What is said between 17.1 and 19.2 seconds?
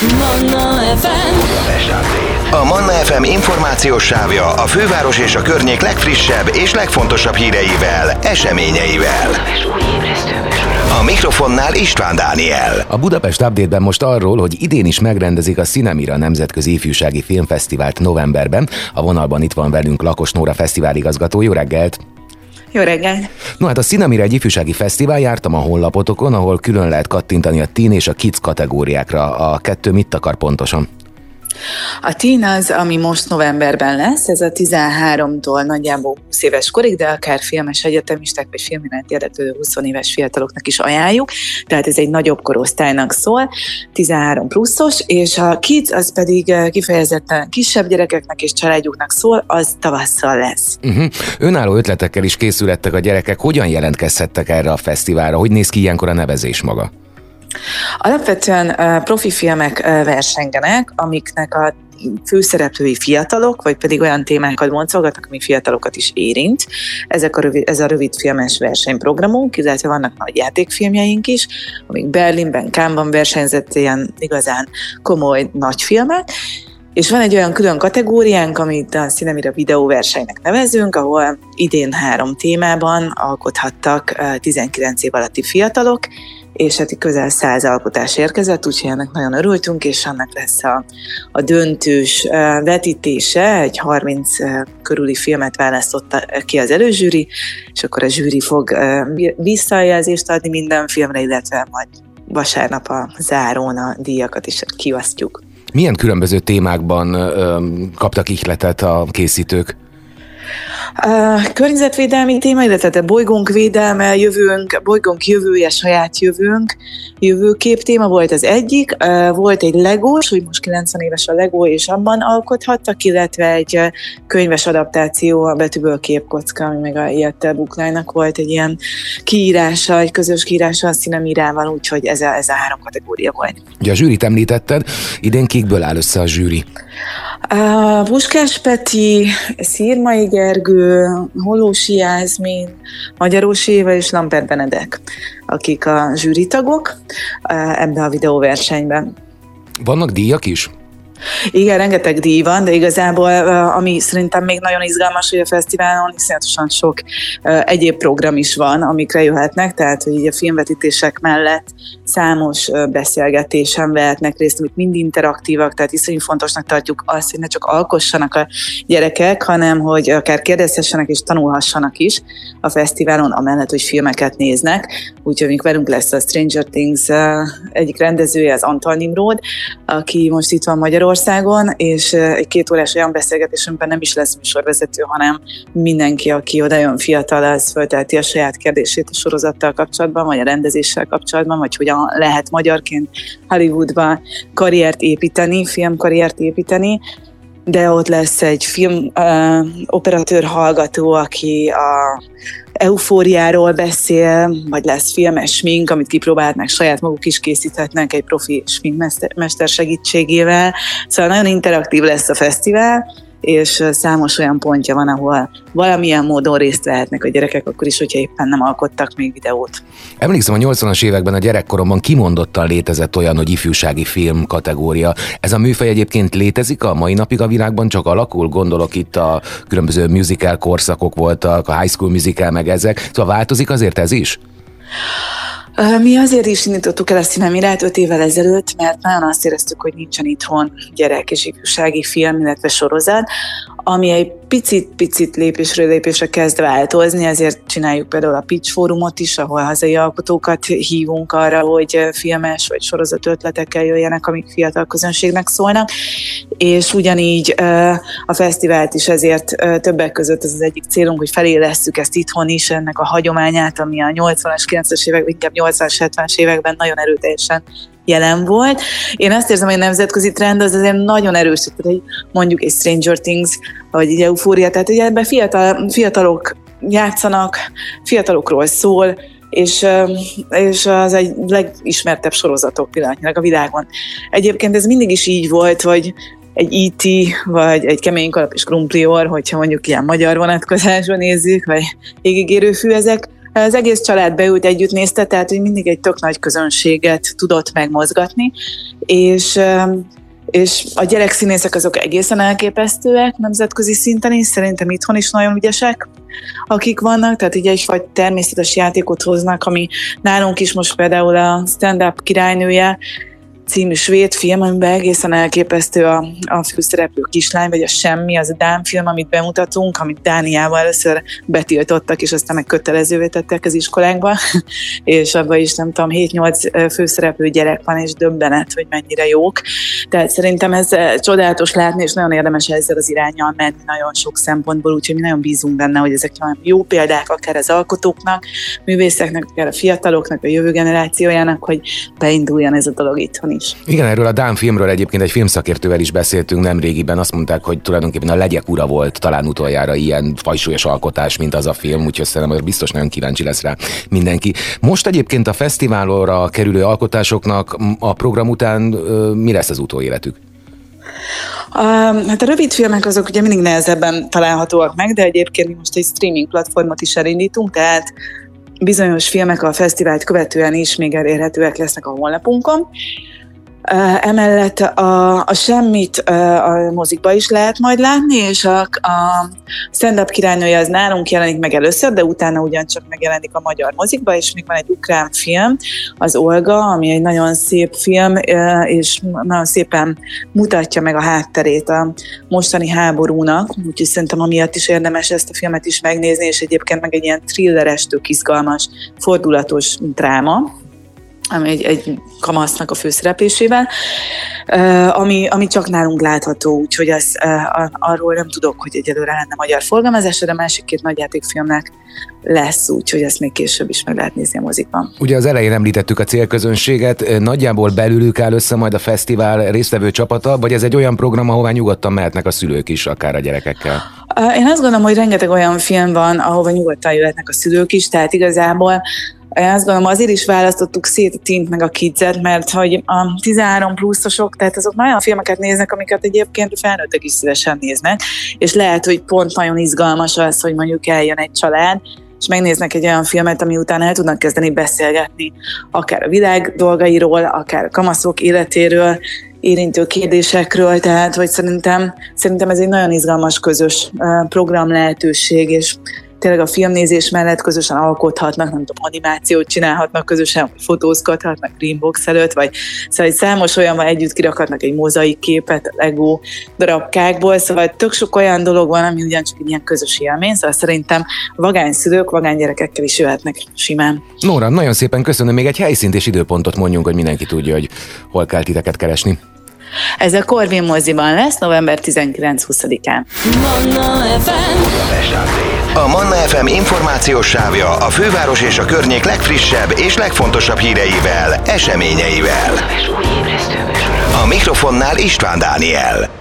Filmfesztivált novemberben. A